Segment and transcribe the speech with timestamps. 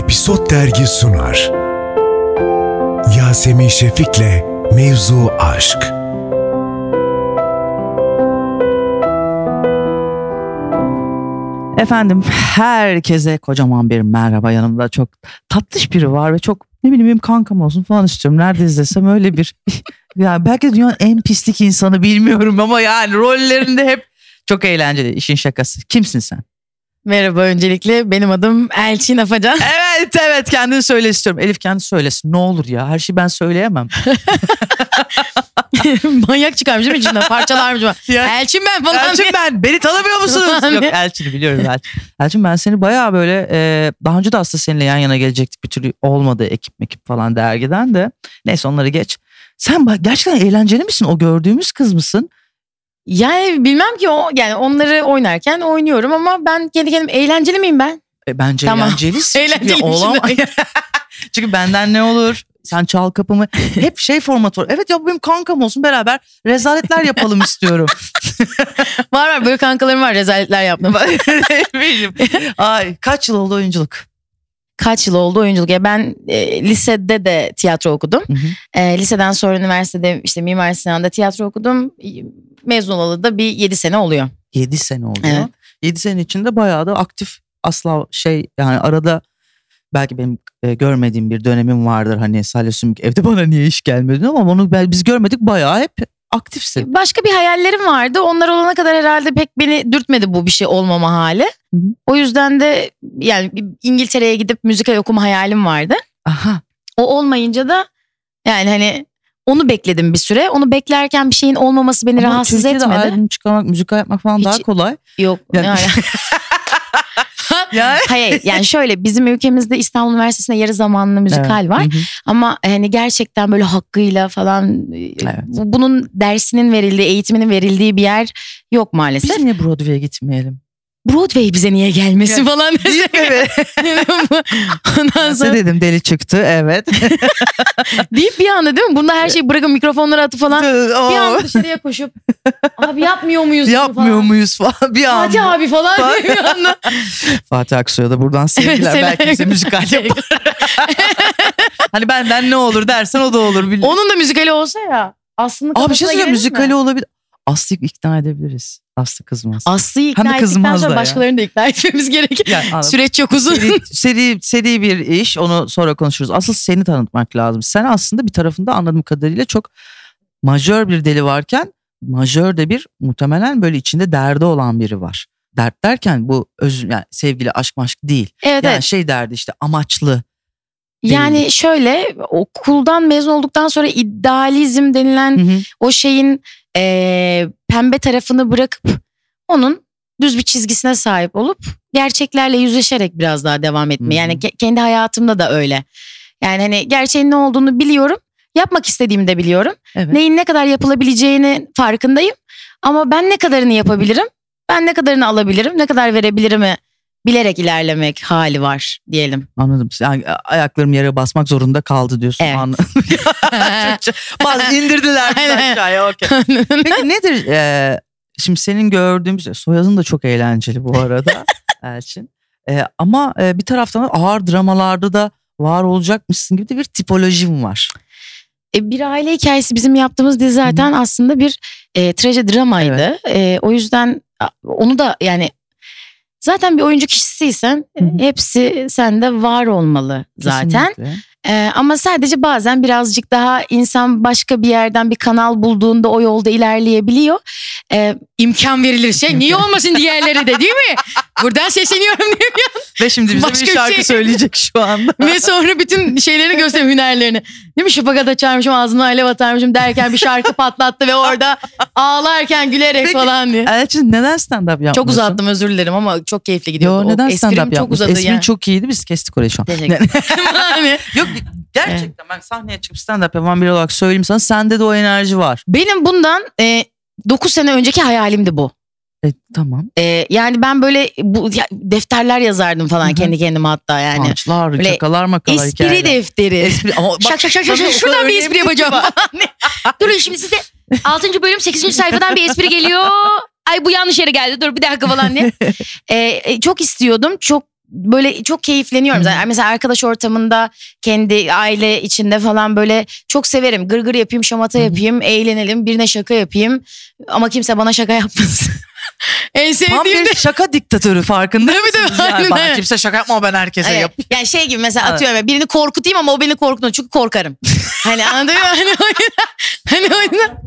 [0.00, 1.50] Episod Dergi sunar.
[3.18, 5.78] Yasemin Şefik'le Mevzu Aşk.
[11.78, 12.22] Efendim
[12.54, 15.08] herkese kocaman bir merhaba yanımda çok
[15.48, 18.38] tatlış biri var ve çok ne bileyim benim kankam olsun falan istiyorum.
[18.38, 19.54] Nerede izlesem öyle bir
[20.16, 24.06] yani belki dünyanın en pislik insanı bilmiyorum ama yani rollerinde hep
[24.46, 25.80] çok eğlenceli işin şakası.
[25.88, 26.42] Kimsin sen?
[27.04, 29.58] Merhaba öncelikle benim adım Elçin Afacan.
[29.62, 29.79] Evet
[30.20, 31.40] evet kendini söyle istiyorum.
[31.42, 33.88] Elif kendi söylesin ne olur ya her şeyi ben söyleyemem.
[36.28, 37.82] Manyak çıkarmış değil mi içinden parçalarmış.
[38.08, 39.32] Ya- Elçin ben falan Elçin diye.
[39.34, 40.74] ben beni tanımıyor musunuz?
[40.74, 41.90] Yok Elçin'i biliyorum Elçin.
[42.20, 45.68] Elçin ben seni bayağı böyle e, daha önce de aslında seninle yan yana gelecektik bir
[45.68, 48.10] türlü olmadı ekip mekip falan dergiden de.
[48.44, 49.18] Neyse onları geç.
[49.56, 51.04] Sen bak gerçekten eğlenceli misin?
[51.04, 52.30] O gördüğümüz kız mısın?
[53.06, 58.02] Yani bilmem ki o yani onları oynarken oynuyorum ama ben kendi kendime eğlenceli miyim ben?
[58.28, 58.88] E, bence Tamam.
[58.88, 59.38] eğlencelisin.
[59.38, 60.30] Çünkü Eğlenceliyim olamaz.
[61.32, 62.42] Çünkü benden ne olur?
[62.64, 63.46] Sen çal kapımı.
[63.74, 64.66] Hep şey formatı var.
[64.70, 67.86] Evet ya benim kankam olsun beraber rezaletler yapalım istiyorum.
[69.12, 70.94] Var var böyle kankalarım var rezaletler yaptım.
[71.74, 72.14] Benim.
[72.58, 73.90] Ay kaç yıl oldu oyunculuk?
[74.76, 75.70] Kaç yıl oldu oyunculuk?
[75.70, 78.22] Ya ben e, lisede de tiyatro okudum.
[78.26, 78.80] Hı hı.
[78.80, 81.90] E, liseden sonra üniversitede işte Mimar Sinan'da tiyatro okudum.
[82.66, 84.28] Mezun olalı da bir 7 sene oluyor.
[84.54, 85.20] 7 sene oldu.
[85.24, 85.48] Evet.
[85.82, 89.22] 7 sene içinde bayağı da aktif asla şey yani arada
[89.94, 94.28] belki benim e, görmediğim bir dönemim vardır hani Salih Sümük evde bana niye iş gelmedi
[94.28, 95.92] ama onu biz görmedik bayağı hep
[96.30, 96.94] aktifsin.
[96.94, 98.20] Başka bir hayallerim vardı.
[98.20, 101.42] Onlar olana kadar herhalde pek beni dürtmedi bu bir şey olmama hali.
[101.74, 101.94] Hı hı.
[102.06, 103.50] O yüzden de yani
[103.82, 105.94] İngiltere'ye gidip müzikal okuma hayalim vardı.
[106.26, 106.60] Aha
[106.96, 107.86] O olmayınca da
[108.46, 109.06] yani hani
[109.46, 110.50] onu bekledim bir süre.
[110.50, 112.98] Onu beklerken bir şeyin olmaması beni ama rahatsız Türkiye'de etmedi.
[112.98, 114.96] albüm çıkarmak, müzikal yapmak falan Hiç- daha kolay.
[115.18, 115.38] Yok.
[115.52, 115.78] Yani- yani.
[117.72, 121.80] Yani Hayır yani şöyle bizim ülkemizde İstanbul Üniversitesi'nde yarı zamanlı müzikal var.
[121.82, 122.00] Hı hı.
[122.26, 125.36] Ama hani gerçekten böyle hakkıyla falan e, Evet.
[125.46, 128.28] bu- bunun dersinin verildiği, eğitiminin verildiği bir yer
[128.72, 129.36] yok maalesef.
[129.36, 130.60] Biz niye Broadway'e gitmeyelim?
[131.08, 132.74] Broadway bize niye gelmesin falan.
[135.00, 136.86] Ondan Ben sonra dedim deli çıktı evet.
[138.14, 138.96] deyip bir anda değil mi?
[138.96, 142.12] Bunda her şeyi bırakıp mikrofonları atıp falan bir anda dışarıya koşup
[142.78, 143.66] abi yapmıyor muyuz?
[143.66, 144.24] bunu Yapmıyor falan.
[144.26, 145.26] muyuz falan bir anda.
[145.26, 146.76] Fatih abi falan diye bir anda.
[147.50, 148.92] Fatih Aksu'ya da buradan sevgiler.
[148.92, 149.10] selam.
[149.18, 150.24] Belki bize müzikal yapar.
[151.92, 153.70] hani benden ne olur dersen o da olur.
[153.70, 155.14] Bil- Onun da müzikali olsa ya.
[155.36, 157.06] Aslında Aa bir şey söyleyeyim müzikali olabilir.
[157.50, 158.80] Aslı'yı ikna edebiliriz.
[158.96, 159.62] Aslı kızmaz.
[159.66, 162.46] Aslı'yı Hem ikna de ettikten sonra başkalarını da ikna etmemiz gerekir.
[162.46, 162.84] Yani.
[162.84, 163.54] Süreç çok uzun.
[163.54, 166.30] seri, seri, seri bir iş onu sonra konuşuruz.
[166.30, 167.62] Asıl seni tanıtmak lazım.
[167.62, 169.70] Sen aslında bir tarafında anladığım kadarıyla çok
[170.42, 171.72] majör bir deli varken
[172.02, 175.26] majör de bir muhtemelen böyle içinde derdi olan biri var.
[175.56, 178.30] Dert derken bu öz yani sevgili aşk maşk değil.
[178.42, 178.82] Evet Yani evet.
[178.82, 180.22] şey derdi işte amaçlı.
[181.02, 185.60] Yani şöyle okuldan mezun olduktan sonra idealizm denilen Hı hı.
[185.80, 186.42] o şeyin
[186.76, 188.82] eee, pembe tarafını bırakıp
[189.48, 189.82] onun
[190.20, 191.58] düz bir çizgisine sahip olup
[191.94, 194.14] gerçeklerle yüzleşerek biraz daha devam etme.
[194.14, 195.84] Yani ke- kendi hayatımda da öyle.
[196.42, 198.16] Yani hani gerçeğin ne olduğunu biliyorum.
[198.54, 199.72] Yapmak istediğimi de biliyorum.
[199.96, 200.12] Evet.
[200.12, 202.34] Neyin ne kadar yapılabileceğini farkındayım.
[202.82, 204.26] Ama ben ne kadarını yapabilirim?
[204.70, 205.78] Ben ne kadarını alabilirim?
[205.78, 206.76] Ne kadar verebilirimi
[207.26, 209.48] bilerek ilerlemek hali var diyelim.
[209.56, 209.88] Anladım.
[210.00, 212.44] Yani ayaklarım yere basmak zorunda kaldı diyorsun.
[212.44, 212.56] Evet.
[212.56, 212.86] Anladım.
[214.44, 215.32] Bazı indirdiler
[215.72, 216.08] aşağıya.
[216.08, 216.28] okey.
[216.68, 217.46] Peki nedir?
[217.46, 218.00] e,
[218.38, 221.44] şimdi senin gördüğümüz soyadın da çok eğlenceli bu arada
[221.82, 222.30] Elçin.
[222.70, 227.92] E, ama e, bir taraftan ağır dramalarda da var olacakmışsın gibi de bir tipolojim var.
[228.76, 231.58] E, bir aile hikayesi bizim yaptığımız dizi zaten aslında bir
[231.94, 233.18] e, trajedi dramaydı.
[233.28, 234.22] E, o yüzden
[234.64, 235.50] onu da yani
[236.40, 237.84] zaten bir oyuncu kişisiysen
[238.18, 240.88] hepsi sende var olmalı zaten.
[240.88, 241.30] Kesinlikle.
[241.46, 246.50] E, ama sadece bazen birazcık daha insan başka bir yerden bir kanal bulduğunda o yolda
[246.50, 247.38] ilerleyebiliyor.
[247.92, 250.94] E, imkan verilir şey niye olmasın diğerleri de değil mi?
[251.42, 252.50] Buradan sesleniyorum diye
[253.02, 254.04] Ve şimdi bize Başka bir şarkı şey.
[254.04, 255.14] söyleyecek şu anda.
[255.20, 257.42] Ve sonra bütün şeylerini göstereyim hünerlerini.
[257.80, 257.90] Değil mi?
[257.90, 261.56] Şıpagat açarmışım ağzına alev atarmışım derken bir şarkı patlattı ve orada
[261.94, 263.64] ağlarken gülerek Peki, falan diye.
[263.68, 265.02] Elçin neden stand-up yapmıyorsun?
[265.02, 267.02] Çok uzattım özür dilerim ama çok keyifli gidiyordu.
[267.02, 268.40] Yo O neden esprim stand-up çok uzadı Esprin yani.
[268.40, 269.66] çok iyiydi biz kestik orayı şu an.
[270.70, 271.28] Yani Yok
[271.72, 275.64] gerçekten ben sahneye çıkıp stand-up yapan biri olarak söyleyeyim sana sende de o enerji var.
[275.68, 276.84] Benim bundan e,
[277.28, 278.70] 9 sene önceki hayalimdi bu.
[279.24, 279.84] E, tamam.
[279.98, 283.14] E, yani ben böyle bu ya, defterler yazardım falan Hı hı.
[283.14, 284.26] kendi kendime hatta yani.
[284.26, 286.04] Pançlar, Böyle çakalar, makalar Espri hikayeler.
[286.04, 286.56] defteri.
[286.56, 288.94] Espri ama bak, şak şak şak şak şuradan bir espri yapacağım.
[290.02, 290.56] Durun şimdi size
[291.04, 291.42] 6.
[291.42, 291.96] bölüm 8.
[291.96, 293.04] sayfadan bir espri geliyor.
[293.70, 295.52] Ay bu yanlış yere geldi dur bir dakika falan diye.
[296.10, 299.22] Ee, çok istiyordum çok böyle çok keyifleniyorum.
[299.22, 300.70] Zaten mesela arkadaş ortamında
[301.02, 303.88] kendi aile içinde falan böyle çok severim.
[303.88, 306.84] Gırgır yapayım, şamata yapayım, eğlenelim, birine şaka yapayım.
[307.28, 308.74] Ama kimse bana şaka yapmasın.
[309.54, 312.18] En Tam sevdiğim de bir şaka diktatörü farkında Tabii, tabii, mısınız?
[312.18, 314.00] Yani aynen bana kimse şaka yapma ben herkese Evet.
[314.00, 314.12] yap.
[314.30, 315.14] Yani şey gibi mesela Evet.
[315.14, 317.56] atıyorum ya, birini korkutayım ama o beni korkutmuyor çünkü korkarım.
[318.04, 318.60] hani anladın mı?
[318.64, 319.46] Hani o yüzden.
[319.90, 320.58] Hani o yüzden.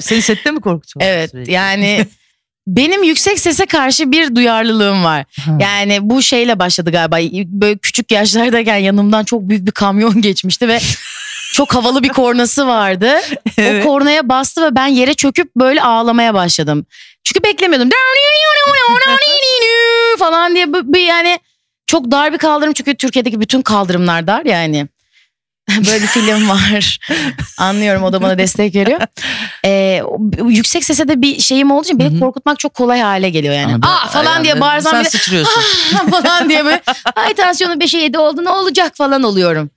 [0.00, 1.14] Seni sette mi korkutuyorlar?
[1.14, 1.52] Evet sürekli?
[1.52, 2.06] yani
[2.66, 5.24] benim yüksek sese karşı bir duyarlılığım var.
[5.40, 5.58] Ha.
[5.60, 7.16] Yani bu şeyle başladı galiba.
[7.60, 10.80] Böyle küçük yaşlardayken yanımdan çok büyük bir kamyon geçmişti ve
[11.52, 13.12] çok havalı bir kornası vardı.
[13.58, 13.84] Evet.
[13.84, 16.86] O kornaya bastı ve ben yere çöküp böyle ağlamaya başladım.
[17.24, 17.88] Çünkü beklemiyordum.
[20.18, 21.38] falan diye bir yani
[21.86, 24.88] çok dar bir kaldırım çünkü Türkiye'deki bütün kaldırımlar dar yani.
[25.70, 26.98] Böyle bir film var.
[27.58, 29.00] Anlıyorum o da bana destek veriyor.
[29.64, 30.02] Ee,
[30.48, 32.20] yüksek sese de bir şeyim olduğu için beni hı.
[32.20, 33.74] korkutmak çok kolay hale geliyor yani.
[33.74, 35.62] Ama Aa ben- falan diye yani bağırsam Sen bile sıçrıyorsun.
[36.10, 36.82] falan diye böyle
[37.16, 39.70] ay tansiyonu 5'e 7 oldu ne olacak falan oluyorum.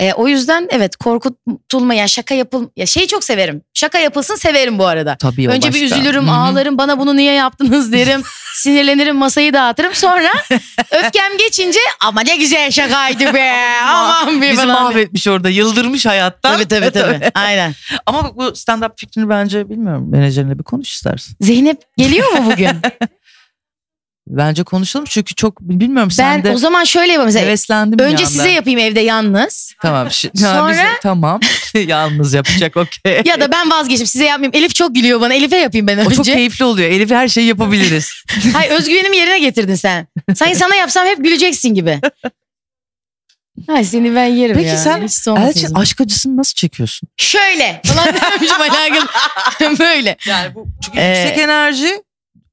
[0.00, 3.62] Ee, o yüzden evet korkutulma ya şaka yapıl ya şeyi çok severim.
[3.74, 5.16] Şaka yapılsın severim bu arada.
[5.20, 5.84] Tabii Önce bir başka.
[5.96, 6.34] üzülürüm, Hı hı.
[6.34, 8.22] ağlarım, bana bunu niye yaptınız derim.
[8.54, 9.94] Sinirlenirim, masayı dağıtırım.
[9.94, 10.28] Sonra
[10.90, 13.52] öfkem geçince ama ne güzel şakaydı be.
[13.86, 14.72] Aman be Bizi diye.
[14.72, 15.48] mahvetmiş orada.
[15.48, 16.54] Yıldırmış hayattan.
[16.54, 17.30] Tabii tabii tabii.
[17.34, 17.74] Aynen.
[18.06, 20.10] Ama bu stand-up fikrini bence bilmiyorum.
[20.10, 21.36] Menajerinle bir konuş istersin.
[21.40, 22.68] Zeynep geliyor mu bugün?
[24.36, 27.26] Bence konuşalım çünkü çok bilmiyorum ben sen de o zaman şöyle yapayım.
[27.26, 29.74] Mesela heveslendim önce size yapayım evde yalnız.
[29.82, 30.06] Tamam.
[30.06, 31.40] şi- Sonra- bize- tamam.
[31.86, 33.22] Yalnız yapacak okey.
[33.24, 34.56] Ya da ben vazgeçeyim size yapmayayım.
[34.56, 35.34] Elif çok gülüyor bana.
[35.34, 36.34] Elif'e yapayım ben O çok önce.
[36.34, 36.90] keyifli oluyor.
[36.90, 38.10] Elif her şeyi yapabiliriz.
[38.52, 40.06] Hayır özgüvenimi yerine getirdin sen.
[40.34, 42.00] Sanki sana yapsam hep güleceksin gibi.
[43.68, 44.76] Ay seni ben yerim Peki ya.
[44.76, 47.08] sen Elçin aşk acısını nasıl çekiyorsun?
[47.16, 49.78] Şöyle falan demişim alakalı.
[49.78, 50.16] Böyle.
[50.26, 52.02] Yani bu çünkü Ee, yüksek enerji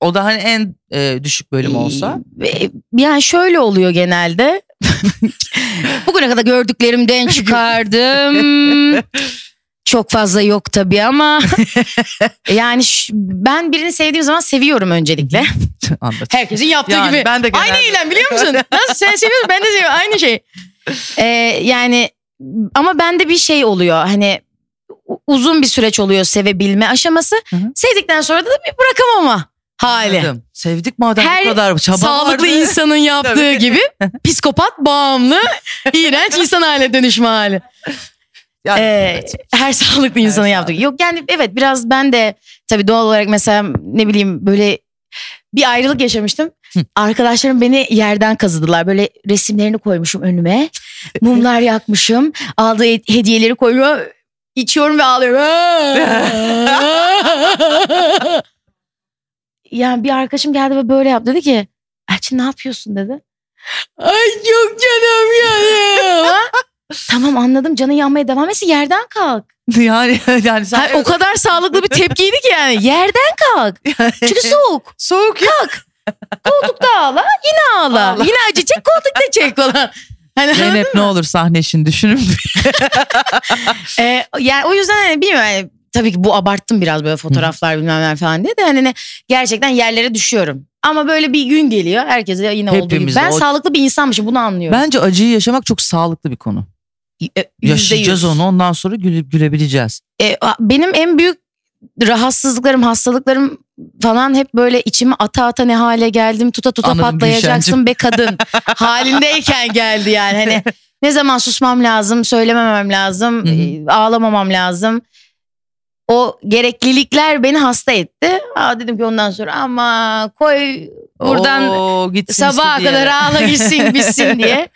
[0.01, 2.19] o da hani en e, düşük bölüm olsa.
[2.97, 4.61] Yani şöyle oluyor genelde.
[6.07, 9.03] Bugüne kadar gördüklerimden çıkardım.
[9.85, 11.39] Çok fazla yok tabii ama
[12.51, 15.43] yani ş- ben birini sevdiğim zaman seviyorum öncelikle.
[16.01, 16.33] Anlat.
[16.33, 17.23] Herkesin yaptığı Yani gibi.
[17.25, 18.55] ben de genelde- Aynı eylem biliyor musun?
[18.71, 20.39] Nasıl sen seviyorsun ben de seviyorum aynı şey.
[21.17, 21.25] Ee,
[21.63, 22.09] yani
[22.75, 24.41] ama bende bir şey oluyor hani
[25.27, 27.35] uzun bir süreç oluyor sevebilme aşaması.
[27.49, 27.71] Hı hı.
[27.75, 30.19] Sevdikten sonra da bir bırakamama hali.
[30.19, 30.43] Anladım.
[30.53, 32.47] Sevdik madem Her bu kadar çaba Sağlıklı vardı.
[32.47, 33.57] insanın yaptığı Tabii.
[33.57, 33.79] gibi
[34.25, 35.41] psikopat bağımlı
[35.93, 37.61] iğrenç insan haline dönüşme hali.
[38.65, 39.35] Yani, Ee, evet.
[39.53, 40.49] Her sağlıklı insanın sağlıklı.
[40.49, 40.73] yaptığı.
[40.73, 42.35] Yok yani evet biraz ben de
[42.67, 44.77] tabii doğal olarak mesela ne bileyim böyle
[45.53, 46.51] bir ayrılık yaşamıştım.
[46.73, 46.79] Hı.
[46.95, 48.87] Arkadaşlarım beni yerden kazıdılar.
[48.87, 50.69] Böyle resimlerini koymuşum önüme.
[51.21, 52.31] Mumlar yakmışım.
[52.57, 54.07] Aldığı hediyeleri koyuyor.
[54.55, 55.37] İçiyorum ve ağlıyorum.
[59.71, 61.31] yani bir arkadaşım geldi ve böyle yaptı.
[61.31, 61.67] Dedi ki
[62.11, 63.19] Elçin ne yapıyorsun dedi.
[63.97, 66.35] Ay çok canım yanıyor.
[67.09, 69.45] tamam anladım canın yanmaya devam etsin yerden kalk.
[69.77, 73.75] yani yani sen Hayır, o kadar sağlıklı bir tepkiydi ki yani yerden kalk.
[74.19, 74.93] Çünkü soğuk.
[74.97, 75.51] soğuk ya.
[76.43, 78.09] Koltukta ağla yine ağla.
[78.09, 78.23] Ağla.
[78.23, 79.91] Yine acı çek koltukta çek falan.
[80.35, 82.19] Hani Zeynep ne olur sahne işini düşünün.
[83.99, 88.11] Ee, yani o yüzden hani bilmiyorum yani, tabii ki bu abarttım biraz böyle fotoğraflar bilmem
[88.11, 88.93] ne falan diye de hani
[89.27, 90.65] gerçekten yerlere düşüyorum.
[90.83, 92.93] Ama böyle bir gün geliyor herkese yine olduğu gibi.
[92.95, 94.79] Hepimiz Ben o- sağlıklı bir insanmışım bunu anlıyorum.
[94.81, 96.65] Bence acıyı yaşamak çok sağlıklı bir konu.
[97.37, 100.01] E, Yaşayacağız onu ondan sonra güle, gülebileceğiz.
[100.21, 101.37] E, benim en büyük
[102.01, 103.57] rahatsızlıklarım, hastalıklarım
[104.01, 107.85] falan hep böyle içime ata ata ne hale geldim tuta tuta Anladım patlayacaksın Gülşen'cim.
[107.85, 110.37] be kadın halindeyken geldi yani.
[110.37, 110.63] Hani
[111.01, 113.53] ne zaman susmam lazım, söylememem lazım, Hı hı.
[113.55, 115.01] e, ağlamamam lazım.
[116.11, 118.39] O gereklilikler beni hasta etti.
[118.55, 124.39] Aa dedim ki ondan sonra ama koy buradan Oo, sabaha istediği kadar ağla gitsin bitsin
[124.39, 124.69] diye.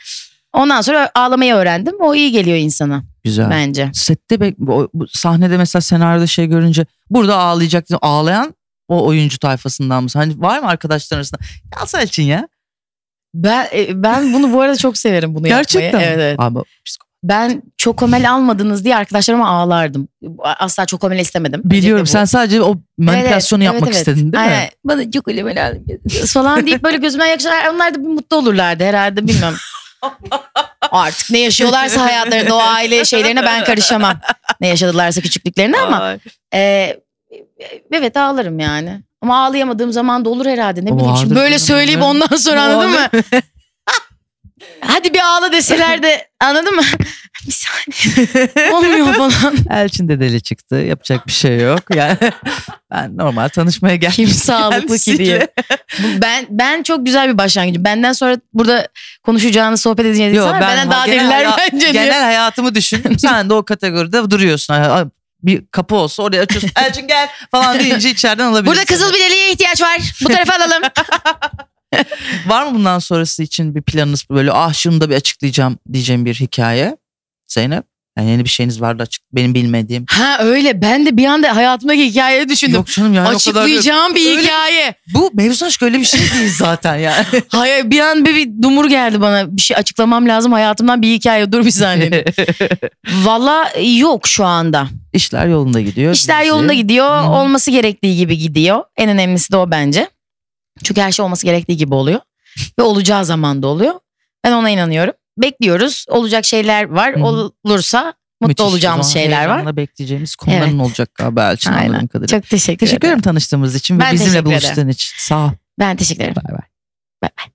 [0.54, 1.96] Ondan sonra ağlamayı öğrendim.
[2.00, 3.50] O iyi geliyor insana Güzel.
[3.50, 3.90] bence.
[3.94, 8.56] Sette bek- bu, bu sahnede mesela senaryoda şey görünce burada ağlayacak ağlayan
[8.88, 10.20] o oyuncu tayfasından mısın?
[10.20, 11.42] Hani var mı arkadaşlar arasında?
[11.80, 12.48] Ya Selçin ya.
[13.34, 16.06] Ben e, ben bunu bu arada çok severim bunu Gerçekten yapmayı.
[16.08, 16.14] mi?
[16.14, 16.40] Evet evet.
[16.40, 16.60] Abi,
[17.24, 20.08] Ben çokomel almadınız diye arkadaşlarıma ağlardım.
[20.44, 21.62] Asla çokomel istemedim.
[21.64, 24.08] biliyorum sen sadece o manipülasyonu Evet, yapmak evet, evet.
[24.08, 24.50] istedin değil mi?
[24.52, 24.70] Aynen.
[24.84, 25.86] Bana çokomel alın
[26.28, 29.58] falan deyip böyle gözümden yakışan onlar da bir mutlu olurlardı herhalde bilmiyorum.
[30.92, 34.20] Artık ne yaşıyorlarsa hayatlarında o aile şeylerine ben karışamam.
[34.62, 36.20] Ne yaşadılarsa küçüklüklerine ama Ay.
[36.54, 36.98] e,
[37.92, 39.02] evet ağlarım yani.
[39.22, 41.16] Ama ağlayamadığım zaman da olur herhalde ne O bileyim.
[41.18, 43.08] Şimdi böyle söyleyip ondan sonra anladın mı?
[44.82, 46.82] Hadi bir ağla deseler de anladın mı?
[47.48, 48.72] bir saniye.
[48.72, 49.56] Olmuyor falan.
[49.70, 50.76] Elçin de deli çıktı.
[50.76, 51.96] Yapacak bir şey yok.
[51.96, 52.18] Yani
[52.92, 54.16] ben normal tanışmaya geldim.
[54.16, 55.48] Kim sağlıklı ki diye.
[56.22, 57.84] Ben ben çok güzel bir başlangıcım.
[57.84, 58.88] Benden sonra burada
[59.24, 61.94] konuşacağını, sohbet edeceğini Yo, insanlar benden daha deliler haya- bence diyor.
[62.04, 63.18] Genel hayatımı düşün.
[63.18, 64.76] Sen de o kategoride duruyorsun.
[65.44, 66.72] Bir kapı olsa oraya açıyorsun.
[66.76, 68.66] Elçin gel falan deyince içeriden alabilirsin.
[68.68, 70.02] Burada kızıl bir deliğe ihtiyaç var.
[70.24, 70.84] Bu tarafa alalım.
[72.48, 76.34] Var mı bundan sonrası için bir planınız böyle ah şunu da bir açıklayacağım diyeceğim bir
[76.36, 76.98] hikaye?
[77.48, 77.84] Zeynep?
[78.18, 80.06] Yani yeni bir şeyiniz vardı açık benim bilmediğim.
[80.10, 80.82] ha öyle.
[80.82, 82.76] Ben de bir anda hayatımdaki hikayeyi düşündüm.
[82.76, 84.94] Yok canım yani o kadar da- Açıklayacağım bir Öyle- hikaye.
[85.14, 87.26] Bu mevzu aşk öyle bir şey değil zaten yani.
[87.50, 89.58] Hayır bir an bir, bir dumur geldi bana.
[89.58, 91.52] Bir şey açıklamam lazım hayatımdan bir hikaye.
[91.52, 92.26] Dur bir saniye.
[93.24, 94.88] Valla yok şu anda.
[95.14, 96.14] İşler yolunda gidiyor.
[96.14, 96.50] İşler dizi.
[96.50, 97.22] yolunda gidiyor.
[97.24, 97.30] Hı.
[97.30, 98.84] Olması gerektiği gibi gidiyor.
[98.98, 100.10] En önemlisi de o bence.
[100.84, 102.20] Çünkü her şey olması gerektiği gibi oluyor.
[102.80, 103.94] Ve olacağı zaman da oluyor.
[104.44, 105.14] Ben ona inanıyorum.
[105.38, 106.06] Bekliyoruz.
[106.10, 107.16] Olacak şeyler var.
[107.16, 107.52] Hı hı.
[107.64, 108.66] Olursa mutlu Müthiş.
[108.66, 109.78] Olacağımız şeyler var.
[109.78, 110.82] bekleyeceğimiz konuların Evet.
[110.82, 111.90] olacak galiba Elçin Aynen.
[111.90, 112.42] anladığım kadarıyla.
[112.42, 113.10] Çok teşekkür, Teşekkür ederim.
[113.12, 115.14] ederim tanıştığımız için ve Ben bizimle teşekkür buluştuğun için.
[115.18, 115.50] Sağ ol.
[115.80, 116.36] Ben teşekkür ederim.
[116.36, 116.68] Bay bay.
[117.24, 117.52] Bay bay.